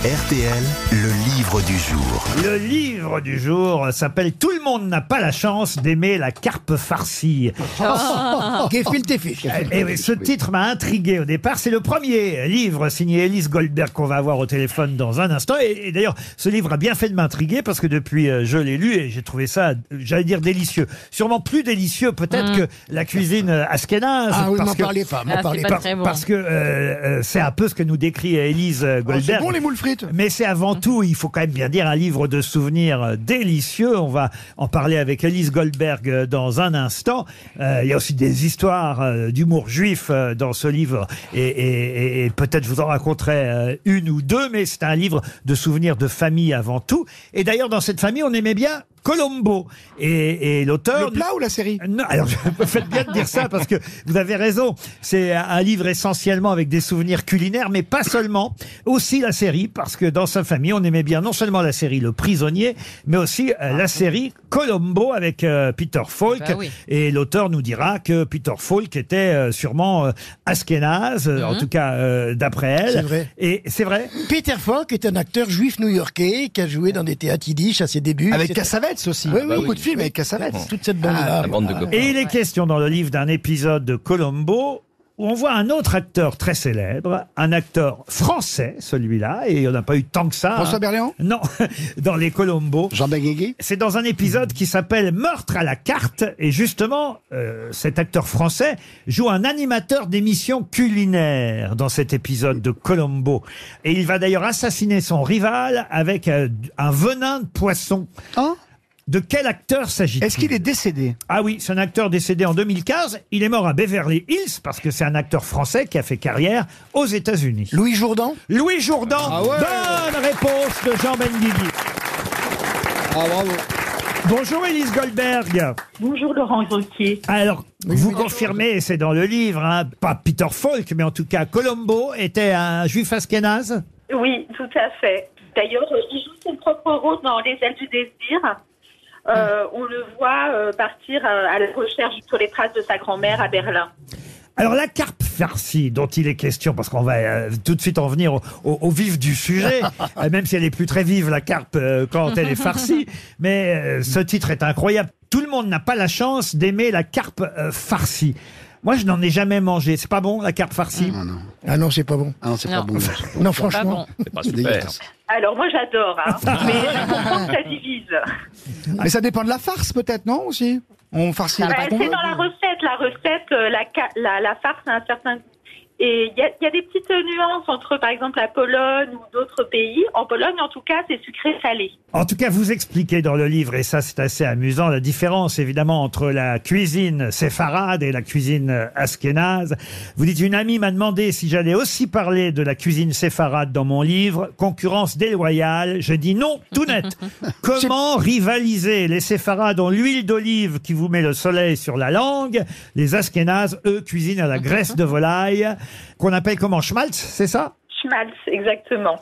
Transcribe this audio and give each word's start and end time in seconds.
RTL, 0.00 0.64
le 0.92 1.34
livre 1.36 1.60
du 1.60 1.76
jour. 1.78 2.24
Le 2.42 2.56
livre 2.56 3.20
du 3.20 3.38
jour 3.38 3.88
s'appelle 3.92 4.32
Tout 4.32 4.48
le 4.50 4.64
monde 4.64 4.88
n'a 4.88 5.02
pas 5.02 5.20
la 5.20 5.30
chance 5.30 5.76
d'aimer 5.76 6.16
la 6.16 6.30
carpe 6.32 6.76
farcie. 6.76 7.52
Gefilte 8.72 9.18
Fisch. 9.20 9.46
Et 9.70 9.84
oui, 9.84 9.98
ce 9.98 10.12
titre 10.12 10.50
m'a 10.52 10.68
intrigué 10.70 11.18
au 11.18 11.26
départ. 11.26 11.58
C'est 11.58 11.68
le 11.68 11.80
premier 11.80 12.48
livre 12.48 12.88
signé 12.88 13.26
Elise 13.26 13.50
Goldberg 13.50 13.90
qu'on 13.92 14.06
va 14.06 14.16
avoir 14.16 14.38
au 14.38 14.46
téléphone 14.46 14.96
dans 14.96 15.20
un 15.20 15.30
instant. 15.30 15.56
Et, 15.62 15.88
et 15.88 15.92
d'ailleurs, 15.92 16.14
ce 16.38 16.48
livre 16.48 16.72
a 16.72 16.78
bien 16.78 16.94
fait 16.94 17.10
de 17.10 17.14
m'intriguer 17.14 17.60
parce 17.60 17.78
que 17.78 17.86
depuis, 17.86 18.30
euh, 18.30 18.46
je 18.46 18.56
l'ai 18.56 18.78
lu 18.78 18.94
et 18.94 19.10
j'ai 19.10 19.22
trouvé 19.22 19.46
ça, 19.46 19.74
j'allais 19.90 20.24
dire 20.24 20.40
délicieux. 20.40 20.86
Sûrement 21.10 21.40
plus 21.40 21.62
délicieux 21.62 22.12
peut-être 22.12 22.56
que 22.56 22.66
la 22.90 23.04
cuisine 23.04 23.50
euh, 23.50 23.66
askénaze. 23.68 24.32
Ah 24.34 24.50
oui, 24.50 24.58
m'en 24.64 24.74
parlez 24.74 25.04
pas, 25.04 25.24
m'en 25.24 25.34
Ah, 25.36 25.42
parlez 25.42 25.60
pas 25.60 25.68
pas. 25.68 25.74
par- 25.74 25.80
très 25.82 25.94
bon. 25.94 26.04
Parce 26.04 26.24
que 26.24 26.32
euh, 26.32 26.46
euh, 26.48 27.20
c'est 27.22 27.40
un 27.40 27.50
peu 27.50 27.68
ce 27.68 27.74
que 27.74 27.82
nous 27.82 27.98
décrit 27.98 28.36
Elise 28.36 28.82
Oh, 28.82 29.02
Goldberg. 29.02 29.24
C'est 29.26 29.38
bon 29.44 29.50
les 29.50 29.60
moules 29.60 29.76
frites 29.76 29.89
Mais 30.12 30.28
c'est 30.30 30.44
avant 30.44 30.74
tout, 30.74 31.02
il 31.02 31.14
faut 31.14 31.28
quand 31.28 31.40
même 31.40 31.50
bien 31.50 31.68
dire, 31.68 31.86
un 31.86 31.96
livre 31.96 32.28
de 32.28 32.40
souvenirs 32.40 33.02
euh, 33.02 33.16
délicieux. 33.16 33.98
On 33.98 34.08
va 34.08 34.30
en 34.56 34.68
parler 34.68 34.96
avec 34.98 35.24
Elise 35.24 35.50
Goldberg 35.50 36.08
euh, 36.08 36.26
dans 36.26 36.60
un 36.60 36.74
instant. 36.74 37.26
Euh, 37.60 37.80
il 37.82 37.88
y 37.88 37.92
a 37.92 37.96
aussi 37.96 38.14
des 38.14 38.46
histoires 38.46 39.00
euh, 39.00 39.30
d'humour 39.30 39.68
juif 39.68 40.06
euh, 40.10 40.34
dans 40.34 40.52
ce 40.52 40.68
livre. 40.68 41.06
Et, 41.34 41.40
et- 41.40 42.20
et- 42.22 42.24
et 42.26 42.30
peut-être 42.30 42.64
je 42.64 42.68
vous 42.68 42.80
en 42.80 42.86
raconterai 42.86 43.32
euh, 43.48 43.76
une 43.84 44.10
ou 44.10 44.22
deux, 44.22 44.48
mais 44.50 44.66
c'est 44.66 44.82
un 44.82 44.94
livre 44.96 45.22
de 45.44 45.54
souvenirs 45.54 45.96
de 45.96 46.08
famille 46.08 46.52
avant 46.52 46.80
tout. 46.80 47.06
Et 47.34 47.44
d'ailleurs, 47.44 47.68
dans 47.68 47.80
cette 47.80 48.00
famille, 48.00 48.22
on 48.22 48.32
aimait 48.32 48.54
bien 48.54 48.82
Colombo. 49.02 49.66
Et, 49.98 50.60
et 50.60 50.64
l'auteur... 50.64 51.06
Le 51.10 51.12
plat 51.12 51.34
ou 51.34 51.38
la 51.38 51.48
série 51.48 51.78
Non, 51.88 52.04
alors 52.08 52.26
vous 52.58 52.66
faites 52.66 52.88
bien 52.88 53.04
de 53.04 53.12
dire 53.12 53.28
ça 53.28 53.48
parce 53.48 53.66
que 53.66 53.76
vous 54.06 54.16
avez 54.16 54.36
raison. 54.36 54.74
C'est 55.00 55.32
un 55.32 55.62
livre 55.62 55.86
essentiellement 55.86 56.50
avec 56.50 56.68
des 56.68 56.80
souvenirs 56.80 57.24
culinaires, 57.24 57.70
mais 57.70 57.82
pas 57.82 58.02
seulement. 58.02 58.54
Aussi 58.86 59.20
la 59.20 59.32
série, 59.32 59.68
parce 59.68 59.96
que 59.96 60.06
dans 60.06 60.26
sa 60.26 60.44
famille, 60.44 60.72
on 60.72 60.82
aimait 60.84 61.02
bien 61.02 61.20
non 61.20 61.32
seulement 61.32 61.62
la 61.62 61.72
série 61.72 62.00
Le 62.00 62.12
Prisonnier, 62.12 62.76
mais 63.06 63.16
aussi 63.16 63.52
euh, 63.60 63.76
la 63.76 63.88
série 63.88 64.32
Colombo 64.48 65.12
avec 65.12 65.44
euh, 65.44 65.72
Peter 65.72 66.02
Falk. 66.08 66.40
Bah 66.40 66.54
oui. 66.58 66.70
Et 66.88 67.10
l'auteur 67.10 67.50
nous 67.50 67.62
dira 67.62 67.98
que 67.98 68.24
Peter 68.24 68.52
Falk 68.58 68.96
était 68.96 69.16
euh, 69.16 69.52
sûrement 69.52 70.06
euh, 70.06 70.12
askénaze, 70.46 71.28
euh, 71.28 71.42
en 71.44 71.56
tout 71.56 71.68
cas 71.68 71.92
euh, 71.94 72.34
d'après 72.34 72.68
elle. 72.68 72.92
C'est 72.92 73.02
vrai. 73.02 73.28
Et 73.38 73.62
c'est 73.66 73.84
vrai. 73.84 74.08
Peter 74.28 74.56
Falk 74.58 74.92
est 74.92 75.06
un 75.06 75.16
acteur 75.16 75.48
juif 75.48 75.78
new-yorkais 75.78 76.50
qui 76.52 76.60
a 76.60 76.66
joué 76.66 76.92
dans 76.92 77.04
des 77.04 77.16
théâtres 77.16 77.48
yiddish 77.48 77.80
à 77.80 77.86
ses 77.86 78.00
débuts. 78.00 78.32
Avec 78.32 78.48
C'est- 78.48 78.54
Cassavetes 78.90 79.08
aussi. 79.08 79.28
Oui, 79.28 79.40
oui, 79.46 79.56
Beaucoup 79.56 79.74
de 79.74 79.80
films 79.80 80.00
avec 80.00 80.14
Cassavetes. 80.14 80.68
Toute 80.68 80.84
cette 80.84 81.00
bande-là. 81.00 81.42
La 81.42 81.48
bande 81.48 81.66
de 81.66 81.72
copains. 81.72 81.90
Et 81.92 82.10
il 82.10 82.16
est 82.16 82.26
question 82.26 82.66
dans 82.66 82.78
le 82.78 82.88
livre 82.88 83.10
d'un 83.10 83.28
épisode 83.28 83.84
de 83.84 83.96
Colombo 83.96 84.82
où 85.18 85.26
on 85.26 85.34
voit 85.34 85.52
un 85.52 85.68
autre 85.68 85.96
acteur 85.96 86.38
très 86.38 86.54
célèbre, 86.54 87.26
un 87.36 87.52
acteur 87.52 88.04
français, 88.08 88.76
celui-là, 88.78 89.42
et 89.46 89.56
il 89.56 89.60
n'y 89.60 89.68
en 89.68 89.74
a 89.74 89.82
pas 89.82 89.98
eu 89.98 90.04
tant 90.04 90.26
que 90.26 90.34
ça. 90.34 90.52
François 90.52 90.76
hein. 90.76 90.80
Berléand? 90.80 91.14
Non, 91.18 91.40
dans 91.98 92.16
les 92.16 92.30
Colombo. 92.30 92.88
Jean 92.90 93.06
Benguigui? 93.06 93.54
C'est 93.60 93.76
dans 93.76 93.98
un 93.98 94.04
épisode 94.04 94.54
qui 94.54 94.64
s'appelle 94.64 95.12
Meurtre 95.12 95.58
à 95.58 95.62
la 95.62 95.76
carte, 95.76 96.24
et 96.38 96.50
justement, 96.50 97.18
euh, 97.32 97.68
cet 97.70 97.98
acteur 97.98 98.26
français 98.26 98.76
joue 99.08 99.28
un 99.28 99.44
animateur 99.44 100.06
d'émissions 100.06 100.62
culinaires 100.64 101.76
dans 101.76 101.90
cet 101.90 102.14
épisode 102.14 102.62
de 102.62 102.70
Colombo. 102.70 103.42
Et 103.84 103.92
il 103.92 104.06
va 104.06 104.18
d'ailleurs 104.18 104.44
assassiner 104.44 105.02
son 105.02 105.22
rival 105.22 105.86
avec 105.90 106.28
euh, 106.28 106.48
un 106.78 106.90
venin 106.90 107.40
de 107.40 107.46
poisson. 107.46 108.06
Hein 108.38 108.56
De 109.10 109.18
quel 109.18 109.48
acteur 109.48 109.90
s'agit-il 109.90 110.22
Est-ce 110.22 110.38
qu'il 110.38 110.52
est 110.52 110.60
décédé? 110.60 111.16
Ah 111.28 111.42
oui, 111.42 111.56
c'est 111.58 111.72
un 111.72 111.78
acteur 111.78 112.10
décédé 112.10 112.44
en 112.46 112.54
2015. 112.54 113.20
Il 113.32 113.42
est 113.42 113.48
mort 113.48 113.66
à 113.66 113.72
Beverly 113.72 114.24
Hills 114.28 114.60
parce 114.62 114.78
que 114.78 114.92
c'est 114.92 115.02
un 115.02 115.16
acteur 115.16 115.44
français 115.44 115.88
qui 115.88 115.98
a 115.98 116.04
fait 116.04 116.16
carrière 116.16 116.66
aux 116.94 117.06
États-Unis. 117.06 117.70
Louis 117.72 117.92
Jourdan? 117.96 118.36
Louis 118.48 118.78
Jourdan. 118.78 119.16
Ah 119.18 119.42
ouais. 119.42 119.48
Bonne 119.58 120.22
réponse 120.22 120.84
de 120.84 120.92
Jean 121.02 121.16
Benguigui. 121.16 121.70
Ah 123.10 123.24
bravo. 123.28 123.50
Bonjour 124.28 124.64
Élise 124.64 124.92
Goldberg. 124.92 125.74
Bonjour 125.98 126.32
Laurent 126.32 126.64
Ruquier. 126.70 127.20
Alors, 127.26 127.64
vous 127.84 128.12
confirmez, 128.12 128.76
et 128.76 128.80
c'est 128.80 128.96
dans 128.96 129.12
le 129.12 129.24
livre, 129.24 129.64
hein, 129.64 129.86
pas 130.00 130.14
Peter 130.14 130.46
Falk, 130.52 130.92
mais 130.92 131.02
en 131.02 131.10
tout 131.10 131.26
cas 131.26 131.46
Colombo 131.46 132.14
était 132.14 132.52
un 132.52 132.86
juif 132.86 133.12
askénaze 133.12 133.82
Oui, 134.14 134.46
tout 134.56 134.70
à 134.78 134.88
fait. 135.00 135.30
D'ailleurs, 135.56 135.82
il 136.12 136.22
joue 136.24 136.30
son 136.44 136.54
propre 136.54 136.92
rôle 136.92 137.18
dans 137.24 137.40
Les 137.40 137.58
ailes 137.60 137.74
du 137.74 137.88
désir. 137.88 138.38
Euh, 139.28 139.64
on 139.72 139.84
le 139.84 140.04
voit 140.18 140.48
euh, 140.52 140.72
partir 140.72 141.24
euh, 141.24 141.46
à 141.48 141.58
la 141.58 141.66
recherche 141.76 142.14
sur 142.26 142.38
les 142.38 142.48
traces 142.48 142.72
de 142.72 142.80
sa 142.82 142.98
grand-mère 142.98 143.40
à 143.40 143.48
Berlin. 143.48 143.90
Alors 144.56 144.74
la 144.74 144.88
carpe 144.88 145.22
farcie 145.22 145.90
dont 145.90 146.06
il 146.06 146.26
est 146.26 146.34
question, 146.36 146.74
parce 146.74 146.88
qu'on 146.88 147.02
va 147.02 147.14
euh, 147.16 147.50
tout 147.64 147.74
de 147.74 147.80
suite 147.80 147.98
en 147.98 148.08
venir 148.08 148.34
au, 148.34 148.40
au- 148.64 148.78
au 148.82 148.90
vif 148.90 149.18
du 149.18 149.34
sujet, 149.34 149.80
euh, 150.18 150.28
même 150.30 150.44
si 150.46 150.56
elle 150.56 150.64
est 150.64 150.70
plus 150.74 150.86
très 150.86 151.02
vive 151.04 151.30
la 151.30 151.40
carpe 151.40 151.76
euh, 151.76 152.06
quand 152.10 152.36
elle 152.36 152.48
est 152.48 152.56
farcie, 152.56 153.06
mais 153.38 153.74
euh, 153.76 154.02
ce 154.02 154.18
titre 154.20 154.50
est 154.50 154.62
incroyable. 154.62 155.10
Tout 155.30 155.40
le 155.40 155.48
monde 155.48 155.68
n'a 155.68 155.80
pas 155.80 155.94
la 155.94 156.08
chance 156.08 156.56
d'aimer 156.56 156.90
la 156.90 157.04
carpe 157.04 157.40
euh, 157.40 157.70
farcie. 157.72 158.34
Moi, 158.82 158.96
je 158.96 159.04
n'en 159.04 159.20
ai 159.20 159.28
jamais 159.30 159.60
mangé. 159.60 159.96
C'est 159.98 160.08
pas 160.10 160.20
bon 160.22 160.40
la 160.40 160.52
carpe 160.52 160.72
farcie 160.72 161.12
Ah 161.14 161.24
non. 161.24 161.38
Ah 161.68 161.76
non, 161.76 161.90
c'est 161.90 162.04
pas 162.04 162.16
bon. 162.16 162.32
Ah 162.40 162.48
non, 162.48 162.56
c'est 162.56 162.68
pas 162.70 162.76
Non. 162.76 162.84
bon. 162.84 162.98
Non, 163.40 163.52
franchement. 163.52 164.06
C'est 164.18 164.32
pas 164.32 164.42
super. 164.42 164.56
dégueulasse. 164.56 165.00
Alors 165.28 165.54
moi 165.54 165.66
j'adore, 165.70 166.18
hein, 166.26 166.34
mais 166.66 166.72
je 166.72 167.12
comprends 167.12 167.46
que 167.46 167.52
ça 167.52 167.62
divise. 167.62 168.08
Mais 169.00 169.08
ça 169.10 169.20
dépend 169.20 169.44
de 169.44 169.48
la 169.48 169.58
farce 169.58 169.92
peut-être, 169.92 170.26
non 170.26 170.46
aussi? 170.46 170.82
On 171.12 171.32
farcit 171.32 171.62
Bah, 171.62 171.68
la 171.76 171.84
c'est 171.84 171.90
dans 171.98 172.22
la 172.22 172.34
recette. 172.34 172.82
La 172.82 172.96
recette, 172.96 173.52
euh, 173.52 173.68
la, 173.68 173.84
ca- 173.94 174.08
la, 174.16 174.40
la 174.40 174.54
farce 174.56 174.78
a 174.86 174.94
un 174.96 175.04
certain 175.06 175.36
goût. 175.36 175.42
Et 176.02 176.30
il 176.32 176.38
y 176.38 176.42
a, 176.42 176.48
il 176.60 176.64
y 176.64 176.66
a 176.66 176.70
des 176.70 176.80
petites 176.80 177.10
nuances 177.10 177.68
entre, 177.68 177.98
par 177.98 178.08
exemple, 178.08 178.38
la 178.38 178.48
Pologne 178.48 179.10
ou 179.12 179.20
d'autres 179.34 179.64
pays. 179.64 180.02
En 180.14 180.24
Pologne, 180.24 180.58
en 180.58 180.68
tout 180.68 180.80
cas, 180.80 181.02
c'est 181.06 181.20
sucré-salé. 181.22 181.92
En 182.12 182.24
tout 182.24 182.36
cas, 182.36 182.50
vous 182.50 182.72
expliquez 182.72 183.22
dans 183.22 183.36
le 183.36 183.46
livre, 183.46 183.76
et 183.76 183.84
ça 183.84 184.00
c'est 184.00 184.18
assez 184.18 184.44
amusant, 184.44 184.88
la 184.88 184.98
différence 184.98 185.60
évidemment 185.60 186.02
entre 186.02 186.30
la 186.30 186.58
cuisine 186.58 187.30
séfarade 187.30 188.02
et 188.02 188.10
la 188.10 188.22
cuisine 188.22 188.90
askénaze. 188.96 189.76
Vous 190.16 190.24
dites, 190.24 190.40
une 190.40 190.56
amie 190.56 190.80
m'a 190.80 190.90
demandé 190.90 191.30
si 191.30 191.48
j'allais 191.48 191.74
aussi 191.74 192.08
parler 192.08 192.50
de 192.50 192.62
la 192.62 192.74
cuisine 192.74 193.12
séfarade 193.12 193.70
dans 193.70 193.84
mon 193.84 194.02
livre, 194.02 194.50
concurrence 194.56 195.18
déloyale. 195.18 196.00
Je 196.00 196.14
dis 196.14 196.34
non, 196.34 196.60
tout 196.74 196.84
net. 196.84 197.16
Comment 197.62 198.16
rivaliser 198.16 199.06
Les 199.06 199.20
séfarades 199.20 199.78
ont 199.78 199.90
l'huile 199.90 200.26
d'olive 200.26 200.80
qui 200.80 200.94
vous 200.94 201.08
met 201.08 201.22
le 201.22 201.32
soleil 201.32 201.76
sur 201.76 201.96
la 201.96 202.10
langue? 202.10 202.64
Les 202.96 203.14
askénazes, 203.14 203.80
eux, 203.86 204.00
cuisinent 204.00 204.40
à 204.40 204.48
la 204.48 204.58
graisse 204.60 204.96
de 204.96 205.04
volaille, 205.04 205.68
qu'on 206.18 206.32
appelle 206.32 206.58
comment 206.58 206.80
Schmaltz, 206.80 207.16
c'est 207.16 207.46
ça? 207.46 207.74
Schmaltz, 208.02 208.36
exactement. 208.46 209.18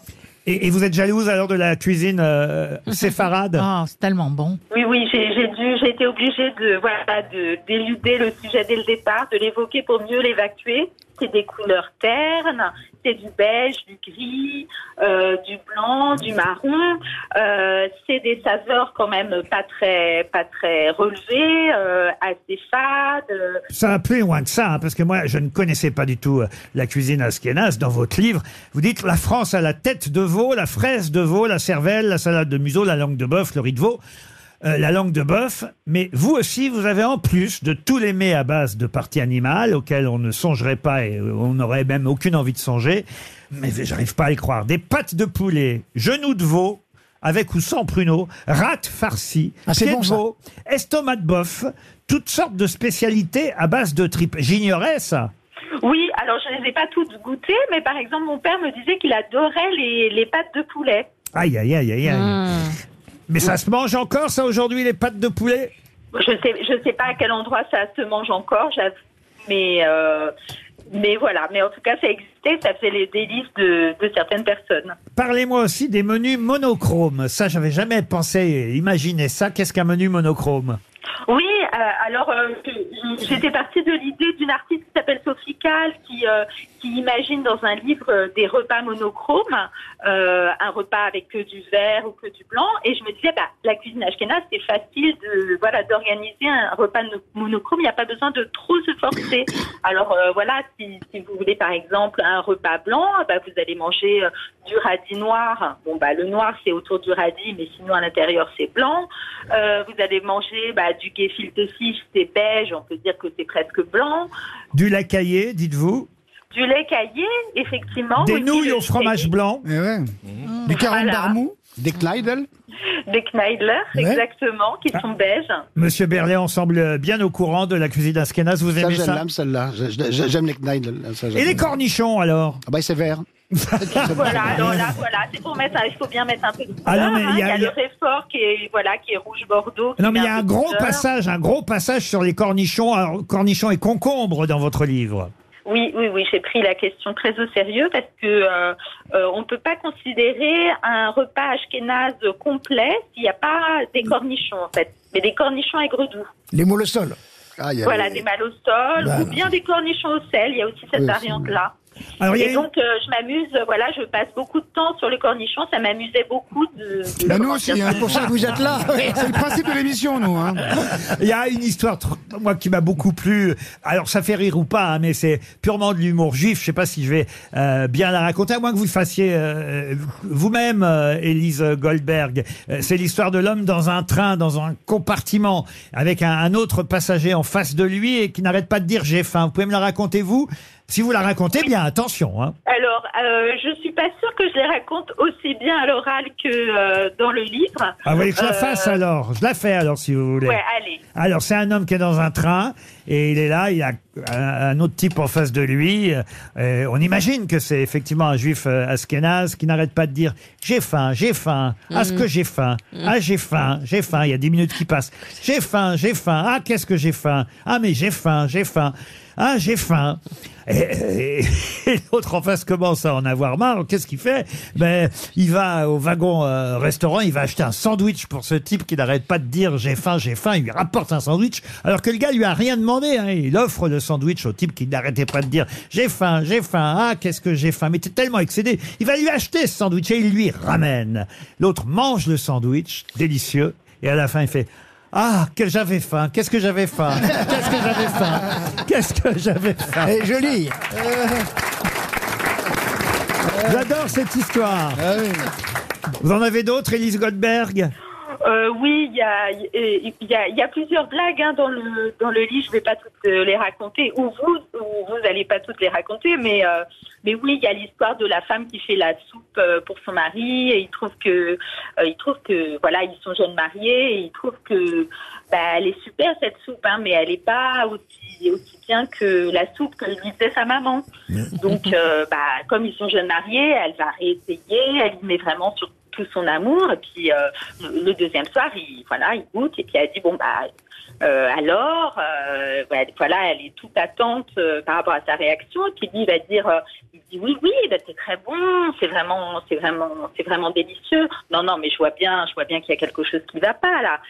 et, 0.47 0.67
et 0.67 0.71
vous 0.71 0.85
êtes 0.85 0.95
jalouse 0.95 1.29
alors 1.29 1.49
de 1.49 1.55
la 1.57 1.77
cuisine 1.77 2.21
euh, 2.21 2.77
séfarade? 2.93 3.59
Ah, 3.61 3.85
c'est 3.87 3.99
tellement 3.99 4.31
bon. 4.31 4.59
Oui, 4.75 4.85
oui, 4.87 5.09
j'ai 5.13 5.33
j'ai 5.35 5.49
dû, 5.49 5.77
j'ai 5.83 5.91
été 5.91 6.07
obligée 6.07 6.51
de, 6.61 6.79
voilà, 6.81 7.23
de 7.33 7.59
d'éluder 7.67 8.19
le 8.19 8.31
sujet 8.43 8.65
dès 8.69 8.77
le 8.77 8.85
départ, 8.85 9.27
de 9.33 9.39
l'évoquer 9.39 9.83
pour 9.83 10.01
mieux 10.03 10.21
l'évacuer. 10.21 10.89
C'est 11.21 11.33
des 11.33 11.45
couleurs 11.45 11.91
ternes, 12.01 12.73
c'est 13.05 13.15
du 13.15 13.29
beige, 13.37 13.77
du 13.87 13.99
gris, 14.11 14.69
euh, 15.03 15.37
du 15.47 15.59
blanc, 15.67 16.17
du 16.17 16.33
marron. 16.33 16.99
Euh, 17.37 17.89
c'est 18.07 18.21
des 18.21 18.41
saveurs 18.45 18.93
quand 18.97 19.09
même 19.09 19.43
pas 19.51 19.65
très, 19.65 20.29
pas 20.33 20.45
très 20.45 20.91
relevées, 20.91 21.73
euh, 21.75 22.11
assez 22.21 22.61
fades. 22.71 23.63
Ça 23.71 23.89
va 23.89 23.99
plus 23.99 24.21
loin 24.21 24.43
que 24.43 24.51
ça, 24.51 24.75
hein, 24.75 24.79
parce 24.79 24.95
que 24.95 25.03
moi, 25.03 25.27
je 25.27 25.39
ne 25.39 25.49
connaissais 25.49 25.91
pas 25.91 26.07
du 26.07 26.17
tout 26.17 26.43
la 26.75 26.87
cuisine 26.87 27.23
askénaze. 27.23 27.79
Dans 27.79 27.89
votre 27.89 28.21
livre, 28.21 28.43
vous 28.73 28.81
dites 28.81 29.03
la 29.03 29.17
France 29.17 29.55
a 29.55 29.61
la 29.61 29.75
tête 29.75 30.11
de 30.11 30.21
veau, 30.21 30.55
la 30.55 30.67
fraise 30.67 31.11
de 31.11 31.21
veau, 31.21 31.47
la 31.47 31.59
cervelle, 31.59 32.09
la 32.09 32.19
salade 32.19 32.49
de 32.49 32.59
museau, 32.59 32.85
la 32.85 32.97
langue 32.97 33.17
de 33.17 33.27
bœuf, 33.27 33.55
le 33.55 33.61
riz 33.61 33.73
de 33.73 33.81
veau, 33.81 34.01
euh, 34.65 34.77
la 34.79 34.91
langue 34.91 35.13
de 35.13 35.23
bœuf. 35.23 35.65
Mais 35.87 36.11
vous 36.13 36.31
aussi, 36.33 36.69
vous 36.69 36.87
avez 36.87 37.05
en 37.05 37.19
plus 37.19 37.63
de 37.63 37.73
tous 37.73 37.99
les 37.99 38.13
mets 38.13 38.35
à 38.35 38.45
base 38.45 38.77
de 38.77 38.87
parties 38.87 39.21
animales 39.21 39.75
auxquels 39.75 40.09
on 40.09 40.19
ne 40.19 40.31
songerait 40.31 40.77
pas 40.77 41.05
et 41.07 41.19
euh, 41.19 41.33
on 41.33 41.55
n'aurait 41.55 41.85
même 41.85 42.07
aucune 42.07 42.35
envie 42.37 42.53
de 42.53 42.59
songer. 42.59 43.05
Mais 43.51 43.71
j'arrive 43.71 44.15
pas 44.15 44.27
à 44.27 44.33
y 44.33 44.37
croire. 44.37 44.65
Des 44.65 44.79
pâtes 44.79 45.15
de 45.15 45.25
poulet, 45.25 45.83
genoux 45.95 46.35
de 46.35 46.45
veau, 46.45 46.83
avec 47.23 47.55
ou 47.55 47.61
sans 47.61 47.85
pruneaux, 47.85 48.29
rate 48.47 48.87
farcie, 48.87 49.53
Ah, 49.67 49.73
pied 49.73 49.93
bon, 49.93 50.01
de 50.01 50.07
veau, 50.07 50.37
estomac 50.67 51.17
de 51.17 51.27
bœuf, 51.27 51.65
toutes 52.07 52.29
sortes 52.29 52.57
de 52.57 52.67
spécialités 52.67 53.53
à 53.55 53.67
base 53.67 53.95
de 53.95 54.07
tripes. 54.07 54.37
J'ignorais 54.39 54.99
ça. 54.99 55.33
Oui, 55.83 56.09
alors 56.23 56.39
je 56.45 56.57
ne 56.57 56.63
les 56.63 56.71
ai 56.71 56.73
pas 56.73 56.87
toutes 56.93 57.21
goûtées, 57.23 57.53
mais 57.71 57.81
par 57.81 57.97
exemple, 57.97 58.25
mon 58.25 58.39
père 58.39 58.59
me 58.61 58.71
disait 58.79 58.99
qu'il 58.99 59.13
adorait 59.13 59.71
les, 59.77 60.11
les 60.11 60.27
pâtes 60.27 60.53
de 60.55 60.63
poulet. 60.63 61.07
Aïe, 61.35 61.57
aïe, 61.59 61.75
aïe, 61.75 61.93
aïe, 61.93 62.09
aïe. 62.09 62.17
Mmh. 62.19 62.49
Mais 63.29 63.41
ça 63.41 63.57
se 63.57 63.69
mange 63.71 63.95
encore, 63.95 64.31
ça, 64.31 64.45
aujourd'hui, 64.45 64.85
les 64.85 64.95
pâtes 64.95 65.19
de 65.19 65.29
poulet? 65.29 65.73
Je 66.15 66.33
sais, 66.43 66.55
je 66.63 66.83
sais 66.83 66.93
pas 66.95 67.05
à 67.05 67.15
quel 67.15 67.31
endroit 67.31 67.63
ça 67.71 67.81
se 67.95 68.03
mange 68.03 68.31
encore, 68.31 68.71
j'avoue, 68.75 68.95
mais 69.49 69.83
euh, 69.85 70.31
mais 70.93 71.17
voilà. 71.17 71.49
Mais 71.53 71.61
en 71.61 71.69
tout 71.69 71.83
cas, 71.83 71.97
ça 72.01 72.09
existait, 72.09 72.59
ça 72.63 72.75
faisait 72.75 72.91
les 72.91 73.07
délices 73.09 73.53
de, 73.57 73.95
de 74.01 74.11
certaines 74.15 74.45
personnes. 74.45 74.95
Parlez-moi 75.15 75.63
aussi 75.63 75.89
des 75.89 76.03
menus 76.03 76.39
monochromes. 76.39 77.29
Ça, 77.29 77.49
j'avais 77.49 77.71
jamais 77.71 78.01
pensé, 78.03 78.73
imaginer 78.75 79.29
ça. 79.29 79.51
Qu'est-ce 79.51 79.73
qu'un 79.73 79.85
menu 79.85 80.09
monochrome? 80.09 80.79
Oui, 81.27 81.45
euh, 81.45 82.07
alors 82.07 82.31
euh, 82.31 82.49
j'étais 83.21 83.51
partie 83.51 83.83
de 83.83 83.93
l'idée 83.93 84.33
d'une 84.35 84.51
artiste 84.51 84.85
qui 84.85 84.91
s'appelle 84.95 85.21
Sophie 85.25 85.57
Kahl 85.57 85.93
qui, 86.07 86.27
euh, 86.27 86.45
qui 86.81 86.89
imagine 86.97 87.43
dans 87.43 87.59
un 87.63 87.75
livre 87.77 88.07
euh, 88.09 88.29
des 88.37 88.47
repas 88.47 88.83
monochromes, 88.83 89.69
euh, 90.07 90.51
un 90.61 90.71
repas 90.71 91.05
avec 91.05 91.29
que 91.29 91.39
du 91.39 91.63
vert 91.73 92.07
ou 92.07 92.13
que 92.13 92.29
du 92.29 92.45
blanc. 92.45 92.69
Et 92.85 92.95
je 92.95 93.03
me 93.05 93.13
disais, 93.13 93.33
bah, 93.37 93.49
la 93.65 93.75
cuisine 93.77 94.03
ashkénaze, 94.03 94.43
c'est 94.53 94.61
facile 94.61 95.17
de 95.23 95.57
voilà 95.61 95.83
d'organiser 95.83 96.49
un 96.49 96.75
repas 96.77 97.03
no- 97.03 97.23
monochrome. 97.35 97.81
Il 97.81 97.85
n'y 97.85 97.89
a 97.89 97.93
pas 97.93 98.05
besoin 98.05 98.31
de 98.31 98.45
trop 98.45 98.79
se 98.83 98.95
forcer. 98.95 99.45
Alors 99.83 100.13
euh, 100.13 100.33
voilà, 100.33 100.63
si, 100.79 101.01
si 101.11 101.21
vous 101.21 101.35
voulez 101.37 101.57
par 101.57 101.73
exemple 101.73 102.21
un 102.23 102.41
repas 102.41 102.79
blanc, 102.79 103.07
bah, 103.29 103.39
vous 103.47 103.53
allez 103.57 103.75
manger 103.75 104.25
euh, 104.25 104.31
du 104.67 104.77
radis 104.77 105.17
noir. 105.17 105.79
Bon 105.85 105.97
bah 105.97 106.15
le 106.15 106.25
noir 106.25 106.55
c'est 106.65 106.73
autour 106.73 106.99
du 107.01 107.13
radis, 107.13 107.55
mais 107.57 107.69
sinon 107.77 107.95
à 107.95 108.01
l'intérieur 108.01 108.51
c'est 108.57 108.73
blanc. 108.73 109.09
Euh, 109.53 109.85
vous 109.89 109.95
allez 110.03 110.21
manger 110.21 110.73
bah, 110.73 110.93
du 110.93 111.13
gefilte 111.17 111.73
fish, 111.77 111.97
c'est 112.15 112.33
beige, 112.35 112.73
on 112.73 112.83
peut 112.89 112.97
dire 112.99 113.17
que 113.19 113.29
c'est 113.37 113.45
presque 113.45 113.85
blanc. 113.91 114.29
Du 114.75 114.89
lait 114.89 115.05
caillé, 115.05 115.53
dites-vous. 115.55 116.09
Du 116.53 116.67
lait 116.67 116.87
caillé, 116.89 117.27
effectivement. 117.57 118.25
Des 118.25 118.41
nouilles 118.41 118.69
le 118.69 118.77
au 118.77 118.81
fromage 118.81 119.19
caillé. 119.19 119.31
blanc. 119.31 119.63
Eh 119.67 119.79
ouais. 119.79 119.99
Du 120.69 120.77
carambar 120.77 121.05
Voilà. 121.05 121.29
mou, 121.35 121.53
des 121.81 121.93
Kleidel. 121.93 122.47
Des 123.13 123.25
Kneidler, 123.33 123.79
Ouais. 123.95 124.03
exactement, 124.03 124.77
qui 124.83 124.91
sont 125.01 125.13
beiges. 125.13 125.47
Monsieur 125.77 126.07
Berlet, 126.07 126.37
on 126.37 126.47
semble 126.49 126.99
bien 126.99 127.21
au 127.23 127.31
courant 127.31 127.67
de 127.67 127.75
la 127.75 127.89
cuisine 127.89 128.19
askénaze. 128.19 128.63
Vous 128.63 128.79
aimez 128.79 128.95
ça 128.97 129.25
celle-là. 129.29 129.71
J'aime 130.11 130.47
les 130.47 130.55
j'aime. 130.55 131.37
Et 131.37 131.45
les 131.45 131.57
cornichons, 131.57 132.21
alors 132.21 132.59
Ah 132.67 132.71
ben, 132.71 132.83
c'est 132.83 132.95
vert. 132.95 133.21
Voilà, 134.15 134.43
alors 134.43 134.75
là, 134.75 134.89
voilà, 134.99 135.19
c'est 135.33 135.41
pour 135.43 135.57
mettre, 135.57 135.81
il 135.87 135.95
faut 135.97 136.07
bien 136.07 136.25
mettre 136.27 136.45
un 136.45 136.53
peu 136.53 136.65
de 136.67 136.73
couleur. 136.73 136.83
Ah 136.85 136.97
non, 136.99 137.15
mais 137.15 137.23
hein. 137.23 137.31
il 137.33 137.39
y 137.39 137.43
a- 137.43 137.57
le 137.57 137.69
réfort 137.69 138.27
qui 138.31 138.37
est, 138.37 138.69
voilà, 138.71 138.99
qui 138.99 139.13
est 139.15 139.17
rouge 139.17 139.41
bordeaux. 139.49 139.95
Non, 139.99 140.11
mais 140.13 140.21
il 140.21 140.25
y 140.25 140.29
a 140.29 140.37
un 140.37 140.43
gros 140.43 140.65
couleur. 140.65 140.79
passage, 140.79 141.29
un 141.29 141.39
gros 141.39 141.63
passage 141.63 142.03
sur 142.03 142.23
les 142.23 142.35
cornichons, 142.35 142.93
alors, 142.93 143.27
cornichons 143.27 143.71
et 143.71 143.79
concombres 143.79 144.47
dans 144.47 144.59
votre 144.59 144.85
livre. 144.85 145.31
Oui, 145.69 145.93
oui, 145.95 146.09
oui, 146.09 146.25
j'ai 146.33 146.41
pris 146.41 146.63
la 146.63 146.75
question 146.75 147.13
très 147.15 147.39
au 147.39 147.47
sérieux 147.49 147.89
parce 147.93 148.07
que 148.23 148.27
euh, 148.27 148.73
euh, 149.15 149.31
on 149.35 149.41
ne 149.41 149.45
peut 149.45 149.59
pas 149.59 149.77
considérer 149.77 150.71
un 150.83 151.11
repas 151.11 151.51
ashkénaze 151.51 152.15
complet 152.39 152.91
s'il 153.13 153.23
n'y 153.25 153.29
a 153.29 153.35
pas 153.35 153.81
des 153.93 154.03
cornichons 154.03 154.57
en 154.63 154.69
fait, 154.75 154.93
mais 155.13 155.21
des 155.21 155.35
cornichons 155.35 155.79
aigre-doux. 155.81 156.27
Les 156.53 156.65
moules 156.65 156.83
au 156.83 156.87
sol. 156.87 157.09
Ah, 157.59 157.73
il 157.73 157.81
y 157.81 157.83
a 157.83 157.85
Voilà, 157.85 158.09
les- 158.09 158.15
des 158.15 158.23
mâles 158.23 158.43
au 158.43 158.51
sol 158.51 159.05
Bah, 159.05 159.21
ou 159.21 159.25
bien 159.27 159.49
des 159.49 159.61
cornichons 159.63 160.11
au 160.11 160.21
sel. 160.31 160.53
Il 160.53 160.59
y 160.59 160.63
a 160.63 160.67
aussi 160.69 160.87
cette 160.91 161.01
Oui, 161.01 161.07
variante-là. 161.07 161.75
Alors, 162.21 162.35
a 162.35 162.39
Et 162.39 162.53
donc, 162.53 162.77
euh, 162.79 162.83
je 163.05 163.11
m'amuse, 163.11 163.49
euh, 163.55 163.65
voilà, 163.67 163.87
je 163.97 164.03
passe 164.07 164.29
beaucoup 164.37 164.61
de 164.61 164.67
temps 164.75 164.97
sur 164.99 165.09
les 165.09 165.19
cornichons. 165.19 165.63
Ça 165.73 165.79
m'amusait 165.79 166.27
beaucoup 166.29 166.67
de. 166.77 167.03
de- 167.23 167.29
Bah, 167.29 167.39
nous 167.39 167.51
aussi, 167.51 167.73
dire, 167.73 167.87
hein, 167.87 167.91
C'est 167.93 167.99
pour 168.01 168.11
ça 168.11 168.21
que 168.25 168.29
vous 168.31 168.45
êtes 168.45 168.59
là. 168.59 168.79
C'est 169.15 169.27
le 169.27 169.33
principe 169.33 169.67
de 169.67 169.73
l'émission, 169.73 170.19
nous. 170.21 170.37
Hein. 170.37 170.55
Il 171.21 171.27
y 171.27 171.33
a 171.33 171.49
une 171.49 171.63
histoire, 171.63 171.99
moi, 172.41 172.55
qui 172.55 172.71
m'a 172.71 172.81
beaucoup 172.81 173.13
plu. 173.13 173.55
Alors, 173.83 174.09
ça 174.09 174.23
fait 174.23 174.35
rire 174.35 174.57
ou 174.59 174.65
pas, 174.65 174.95
hein, 174.95 174.99
mais 174.99 175.13
c'est 175.13 175.41
purement 175.63 175.93
de 175.93 175.99
l'humour 175.99 176.35
juif. 176.35 176.61
Je 176.61 176.65
sais 176.67 176.73
pas 176.73 176.87
si 176.87 177.05
je 177.05 177.11
vais 177.11 177.27
euh, 177.57 177.89
bien 177.89 178.11
la 178.11 178.21
raconter, 178.21 178.55
à 178.55 178.59
moins 178.61 178.73
que 178.73 178.77
vous 178.79 178.85
le 178.85 178.89
fassiez 178.89 179.33
euh, 179.35 179.95
vous-même, 180.25 180.83
euh, 180.83 181.19
Élise 181.21 181.63
Goldberg. 181.79 182.45
Euh, 182.71 182.79
c'est 182.81 182.97
l'histoire 182.97 183.31
de 183.31 183.39
l'homme 183.39 183.65
dans 183.65 183.91
un 183.91 184.03
train, 184.03 184.37
dans 184.37 184.61
un 184.61 184.75
compartiment, 184.87 185.67
avec 185.93 186.23
un, 186.23 186.31
un 186.33 186.55
autre 186.55 186.83
passager 186.83 187.35
en 187.35 187.43
face 187.43 187.75
de 187.75 187.85
lui 187.85 188.19
et 188.19 188.31
qui 188.31 188.43
n'arrête 188.43 188.69
pas 188.69 188.81
de 188.81 188.85
dire 188.87 189.05
j'ai 189.05 189.23
faim. 189.23 189.47
Vous 189.47 189.53
pouvez 189.53 189.67
me 189.67 189.73
la 189.73 189.79
raconter, 189.81 190.23
vous? 190.23 190.49
Si 190.91 191.03
vous 191.03 191.13
la 191.13 191.21
racontez 191.21 191.63
bien, 191.65 191.83
attention. 191.85 192.43
Hein. 192.43 192.55
Alors, 192.65 193.05
euh, 193.23 193.51
je 193.63 193.79
suis 193.83 193.93
pas 193.93 194.09
sûre 194.21 194.35
que 194.39 194.45
je 194.49 194.55
les 194.55 194.65
raconte 194.67 195.13
aussi 195.19 195.55
bien 195.61 195.77
à 195.83 195.87
l'oral 195.87 196.25
que 196.43 196.49
euh, 196.49 197.11
dans 197.19 197.31
le 197.31 197.43
livre. 197.43 197.95
Ah, 198.07 198.13
vous 198.13 198.17
voulez 198.17 198.33
que 198.33 198.39
je 198.39 198.43
la 198.43 198.53
Euh, 198.53 198.55
fasse 198.55 198.89
alors? 198.89 199.35
Je 199.35 199.45
la 199.45 199.53
fais 199.53 199.73
alors, 199.75 199.99
si 199.99 200.15
vous 200.15 200.33
voulez. 200.33 200.49
Ouais, 200.49 200.63
allez. 200.81 200.99
Alors, 201.15 201.43
c'est 201.43 201.57
un 201.57 201.71
homme 201.73 201.85
qui 201.85 201.93
est 201.93 201.99
dans 201.99 202.19
un 202.21 202.31
train 202.31 202.73
et 203.07 203.33
il 203.33 203.39
est 203.39 203.49
là, 203.49 203.71
il 203.71 203.83
a 203.83 203.93
un, 204.33 204.39
un 204.71 204.81
autre 204.81 204.95
type 204.97 205.19
en 205.19 205.27
face 205.27 205.53
de 205.53 205.61
lui. 205.61 206.15
Euh, 206.57 206.87
on 206.91 206.99
imagine 207.03 207.47
que 207.47 207.59
c'est 207.59 207.83
effectivement 207.83 208.29
un 208.29 208.39
juif 208.39 208.67
askénaze 208.67 209.57
qui 209.57 209.67
n'arrête 209.67 209.93
pas 209.93 210.07
de 210.07 210.13
dire 210.13 210.33
j'ai 210.65 210.81
faim, 210.81 211.13
j'ai 211.13 211.35
faim, 211.35 211.75
ah 211.95 212.05
ce 212.05 212.15
que 212.15 212.27
j'ai 212.27 212.45
faim, 212.45 212.79
ah 213.05 213.21
j'ai 213.21 213.37
faim, 213.37 213.81
j'ai 213.85 214.01
faim. 214.01 214.25
Il 214.25 214.31
y 214.31 214.35
a 214.35 214.39
dix 214.39 214.49
minutes 214.51 214.73
qui 214.73 214.87
passent. 214.87 215.11
J'ai 215.43 215.61
faim, 215.61 215.97
j'ai 215.97 216.15
faim, 216.15 216.45
ah 216.47 216.61
qu'est-ce 216.65 216.87
que 216.87 216.97
j'ai 216.97 217.13
faim, 217.13 217.45
ah 217.67 217.79
mais 217.79 217.93
j'ai 217.93 218.11
faim, 218.11 218.47
j'ai 218.49 218.65
faim. 218.65 218.95
Ah, 219.41 219.57
j'ai 219.57 219.77
faim. 219.77 220.19
Et, 220.67 221.43
l'autre 222.13 222.35
en 222.35 222.43
face 222.43 222.65
commence 222.65 223.07
à 223.07 223.15
en 223.15 223.25
avoir 223.25 223.57
marre. 223.57 223.87
Qu'est-ce 223.87 224.07
qu'il 224.09 224.19
fait? 224.19 224.47
Ben, 224.75 225.09
il 225.37 225.53
va 225.53 225.89
au 225.89 225.97
wagon 225.97 226.45
euh, 226.45 226.77
restaurant, 226.79 227.21
il 227.21 227.33
va 227.33 227.43
acheter 227.43 227.63
un 227.63 227.71
sandwich 227.71 228.27
pour 228.27 228.45
ce 228.45 228.57
type 228.57 228.85
qui 228.85 228.97
n'arrête 228.97 229.25
pas 229.27 229.39
de 229.39 229.45
dire 229.45 229.79
j'ai 229.79 229.95
faim, 229.95 230.19
j'ai 230.19 230.35
faim. 230.35 230.57
Il 230.57 230.65
lui 230.65 230.73
rapporte 230.73 231.13
un 231.13 231.21
sandwich, 231.21 231.63
alors 231.85 232.03
que 232.03 232.11
le 232.11 232.17
gars 232.19 232.33
lui 232.33 232.43
a 232.43 232.53
rien 232.53 232.77
demandé. 232.77 233.17
hein. 233.17 233.31
Il 233.31 233.57
offre 233.57 233.89
le 233.89 234.01
sandwich 234.01 234.45
au 234.45 234.53
type 234.53 234.75
qui 234.75 234.89
n'arrêtait 234.89 235.25
pas 235.25 235.41
de 235.41 235.47
dire 235.47 235.67
j'ai 235.89 236.09
faim, 236.09 236.43
j'ai 236.43 236.61
faim. 236.61 236.97
Ah, 236.99 237.15
qu'est-ce 237.15 237.41
que 237.41 237.55
j'ai 237.55 237.71
faim 237.71 237.91
Mais 237.91 238.01
t'es 238.01 238.11
tellement 238.11 238.41
excédé. 238.41 238.81
Il 238.99 239.07
va 239.07 239.17
lui 239.17 239.29
acheter 239.29 239.69
ce 239.69 239.77
sandwich 239.77 240.11
et 240.11 240.19
il 240.19 240.31
lui 240.33 240.51
ramène. 240.51 241.29
L'autre 241.61 241.87
mange 241.87 242.27
le 242.27 242.37
sandwich, 242.37 243.05
délicieux, 243.15 243.75
et 244.03 244.09
à 244.09 244.17
la 244.17 244.27
fin 244.27 244.43
il 244.43 244.49
fait 244.49 244.67
ah, 245.13 245.47
que 245.57 245.69
j'avais 245.69 246.01
faim, 246.01 246.29
qu'est-ce 246.33 246.51
que 246.51 246.61
j'avais 246.61 246.87
faim, 246.87 247.15
qu'est-ce 247.21 247.71
que 247.71 247.77
j'avais 247.83 248.09
faim, 248.09 248.41
qu'est-ce 248.87 249.15
que 249.15 249.39
j'avais 249.39 249.75
faim. 249.75 250.07
Et 250.07 250.27
joli. 250.27 250.69
J'adore 253.73 254.09
cette 254.09 254.35
histoire. 254.37 254.93
Vous 256.23 256.33
en 256.33 256.43
avez 256.43 256.63
d'autres, 256.63 256.93
Elise 256.93 257.19
Goldberg? 257.19 257.91
Euh, 258.49 258.71
oui, 258.81 259.09
il 259.11 259.17
y 259.17 259.21
a, 259.21 259.51
il 259.51 260.15
y, 260.23 260.35
a, 260.35 260.49
il 260.49 260.57
y 260.57 260.63
a 260.63 260.69
plusieurs 260.69 261.07
blagues 261.07 261.43
hein, 261.43 261.53
dans 261.53 261.69
le 261.69 262.15
dans 262.19 262.31
le 262.31 262.41
livre. 262.45 262.65
Je 262.67 262.73
vais 262.73 262.81
pas 262.81 262.97
toutes 262.97 263.13
euh, 263.27 263.45
les 263.45 263.57
raconter, 263.57 264.11
ou 264.17 264.31
vous, 264.31 264.57
ou 264.81 265.07
vous 265.07 265.29
allez 265.29 265.45
pas 265.45 265.61
toutes 265.61 265.79
les 265.83 265.89
raconter, 265.89 266.37
mais 266.39 266.65
euh, 266.65 266.83
mais 267.25 267.35
oui, 267.35 267.59
il 267.61 267.63
y 267.63 267.67
a 267.67 267.75
l'histoire 267.75 268.17
de 268.17 268.25
la 268.27 268.41
femme 268.43 268.67
qui 268.67 268.79
fait 268.79 268.97
la 268.97 269.13
soupe 269.29 269.61
pour 269.85 269.99
son 270.05 270.13
mari. 270.13 270.71
Et 270.71 270.79
il 270.79 270.89
trouve 270.89 271.13
que 271.23 271.59
euh, 271.99 272.05
il 272.05 272.17
trouve 272.17 272.41
que 272.43 272.79
voilà, 272.81 273.03
ils 273.03 273.19
sont 273.23 273.35
jeunes 273.35 273.55
mariés. 273.55 274.15
Et 274.15 274.19
il 274.21 274.31
trouve 274.31 274.55
que 274.65 275.07
bah, 275.51 275.77
elle 275.77 275.89
est 275.89 276.01
super 276.03 276.35
cette 276.41 276.57
soupe, 276.65 276.85
hein, 276.85 276.99
mais 277.03 277.11
elle 277.11 277.31
est 277.31 277.45
pas 277.45 277.87
aussi 277.87 278.51
aussi 278.51 278.79
bien 278.87 279.05
que 279.07 279.51
la 279.53 279.67
soupe 279.75 279.95
que 279.97 280.07
lui 280.07 280.33
faisait 280.39 280.53
sa 280.53 280.65
maman. 280.65 281.03
Donc, 281.61 281.83
bah, 282.31 282.63
comme 282.69 282.87
ils 282.87 282.95
sont 282.95 283.09
jeunes 283.11 283.27
mariés, 283.27 283.73
elle 283.73 283.95
va 283.99 284.11
réessayer. 284.19 285.01
Elle 285.03 285.19
y 285.21 285.27
met 285.27 285.37
vraiment 285.37 285.75
sur 285.77 285.91
tout 286.19 286.27
son 286.33 286.47
amour. 286.47 286.91
Et 286.93 286.97
puis, 286.97 287.33
euh, 287.33 287.37
le 287.81 288.13
deuxième 288.13 288.45
soir, 288.47 288.71
il, 288.75 289.05
voilà, 289.09 289.35
il 289.35 289.47
goûte 289.55 289.79
et 289.79 289.85
puis 289.85 289.97
elle 289.97 290.11
dit 290.13 290.21
bon 290.21 290.35
bah. 290.35 290.67
euh, 291.23 291.49
alors, 291.57 292.19
euh, 292.19 292.85
voilà, 293.17 293.53
elle 293.53 293.67
est 293.67 293.75
toute 293.77 293.97
attente 293.97 294.49
par 294.85 294.97
rapport 294.97 295.15
à 295.15 295.21
sa 295.25 295.37
réaction. 295.37 295.87
Et 295.87 295.93
puis 295.93 296.11
lui, 296.13 296.23
il 296.23 296.27
va 296.27 296.39
dire, 296.39 296.83
il 297.15 297.21
dit 297.31 297.39
oui, 297.41 297.57
oui, 297.63 297.73
bah, 297.89 297.97
c'est 298.07 298.17
très 298.17 298.37
bon, 298.37 298.93
c'est 298.99 299.07
vraiment, 299.07 299.61
c'est 299.69 299.77
vraiment, 299.77 300.11
c'est 300.37 300.43
vraiment 300.43 300.71
délicieux. 300.71 301.29
Non, 301.51 301.63
non, 301.63 301.79
mais 301.79 301.91
je 301.91 301.99
vois 301.99 302.11
bien, 302.11 302.45
je 302.49 302.55
vois 302.55 302.65
bien 302.65 302.81
qu'il 302.81 302.91
y 302.91 302.97
a 302.97 303.01
quelque 303.01 303.23
chose 303.23 303.43
qui 303.51 303.61
va 303.61 303.75
pas 303.75 304.03
là. 304.03 304.21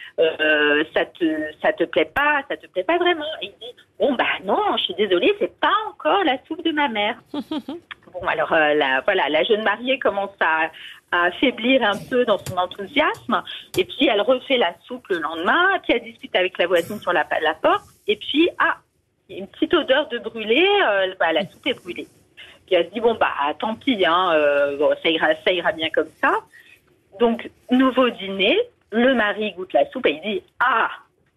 Ça 0.93 1.05
te, 1.05 1.25
ça 1.61 1.73
te 1.73 1.83
plaît 1.85 2.11
pas, 2.13 2.43
ça 2.47 2.55
te 2.55 2.67
plaît 2.67 2.83
pas 2.83 2.97
vraiment. 2.97 3.25
Et 3.41 3.47
il 3.47 3.53
dit 3.59 3.75
bon 3.99 4.13
bah 4.13 4.37
non, 4.43 4.77
je 4.77 4.83
suis 4.83 4.93
désolée, 4.93 5.35
c'est 5.39 5.59
pas 5.59 5.75
encore 5.89 6.23
la 6.23 6.37
soupe 6.47 6.63
de 6.63 6.71
ma 6.71 6.87
mère. 6.87 7.17
Bon, 8.13 8.27
alors 8.27 8.51
euh, 8.53 8.73
la, 8.73 9.01
voilà, 9.01 9.29
la 9.29 9.43
jeune 9.43 9.63
mariée 9.63 9.99
commence 9.99 10.35
à, 10.39 10.69
à 11.11 11.31
faiblir 11.31 11.83
un 11.83 11.97
peu 12.09 12.25
dans 12.25 12.37
son 12.37 12.57
enthousiasme, 12.57 13.43
et 13.77 13.85
puis 13.85 14.07
elle 14.07 14.21
refait 14.21 14.57
la 14.57 14.73
soupe 14.85 15.07
le 15.09 15.19
lendemain, 15.19 15.79
puis 15.83 15.93
elle 15.93 16.03
discute 16.03 16.35
avec 16.35 16.57
la 16.57 16.67
voisine 16.67 16.99
sur 16.99 17.13
la, 17.13 17.25
porte, 17.61 17.85
et 18.07 18.15
puis 18.15 18.49
ah, 18.59 18.77
une 19.29 19.47
petite 19.47 19.73
odeur 19.73 20.07
de 20.09 20.19
brûlé, 20.19 20.65
euh, 20.87 21.13
bah, 21.19 21.33
la 21.33 21.45
soupe 21.47 21.65
est 21.67 21.73
brûlée. 21.73 22.07
Puis 22.65 22.75
elle 22.75 22.85
se 22.87 22.91
dit 22.91 22.99
bon 22.99 23.15
bah 23.15 23.33
tant 23.57 23.75
pis, 23.75 24.05
hein, 24.05 24.31
euh, 24.33 24.77
ira, 25.05 25.27
ça 25.43 25.51
ira 25.51 25.71
bien 25.71 25.89
comme 25.89 26.09
ça. 26.21 26.33
Donc 27.19 27.49
nouveau 27.71 28.09
dîner, 28.11 28.57
le 28.91 29.15
mari 29.15 29.53
goûte 29.53 29.73
la 29.73 29.89
soupe 29.89 30.05
et 30.05 30.21
il 30.23 30.31
dit 30.31 30.43
ah. 30.59 30.89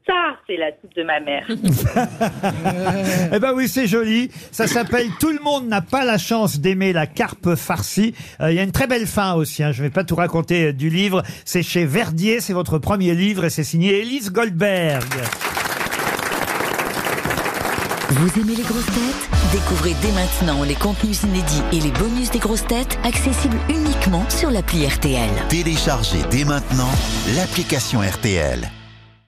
Ça, 0.06 0.36
c'est 0.46 0.56
la 0.56 0.70
soupe 0.80 0.94
de 0.96 1.02
ma 1.04 1.20
mère. 1.20 1.46
Eh 3.34 3.38
ben 3.38 3.52
oui, 3.54 3.68
c'est 3.68 3.86
joli. 3.86 4.30
Ça 4.50 4.66
s'appelle 4.66 5.06
Tout 5.20 5.30
le 5.30 5.38
monde 5.38 5.68
n'a 5.68 5.80
pas 5.80 6.04
la 6.04 6.18
chance 6.18 6.58
d'aimer 6.60 6.92
la 6.92 7.06
carpe 7.06 7.54
farcie. 7.54 8.14
Euh, 8.40 8.50
Il 8.50 8.56
y 8.56 8.58
a 8.58 8.62
une 8.62 8.72
très 8.72 8.86
belle 8.86 9.06
fin 9.06 9.34
aussi. 9.34 9.62
Hein. 9.62 9.72
Je 9.72 9.82
ne 9.82 9.86
vais 9.86 9.92
pas 9.92 10.04
tout 10.04 10.16
raconter 10.16 10.66
euh, 10.66 10.72
du 10.72 10.90
livre. 10.90 11.22
C'est 11.44 11.62
chez 11.62 11.84
Verdier. 11.86 12.40
C'est 12.40 12.52
votre 12.52 12.78
premier 12.78 13.14
livre 13.14 13.44
et 13.44 13.50
c'est 13.50 13.64
signé 13.64 14.00
Élise 14.00 14.30
Goldberg. 14.32 15.04
Vous 18.10 18.40
aimez 18.40 18.54
les 18.56 18.62
grosses 18.62 18.86
têtes? 18.86 19.30
Découvrez 19.52 19.94
dès 20.02 20.12
maintenant 20.12 20.62
les 20.64 20.74
contenus 20.74 21.22
inédits 21.22 21.62
et 21.72 21.80
les 21.80 21.90
bonus 21.92 22.30
des 22.30 22.38
grosses 22.38 22.66
têtes 22.66 22.98
accessibles 23.04 23.56
uniquement 23.70 24.28
sur 24.28 24.50
l'appli 24.50 24.86
RTL. 24.86 25.30
Téléchargez 25.48 26.18
dès 26.30 26.44
maintenant 26.44 26.90
l'application 27.36 28.00
RTL. 28.00 28.68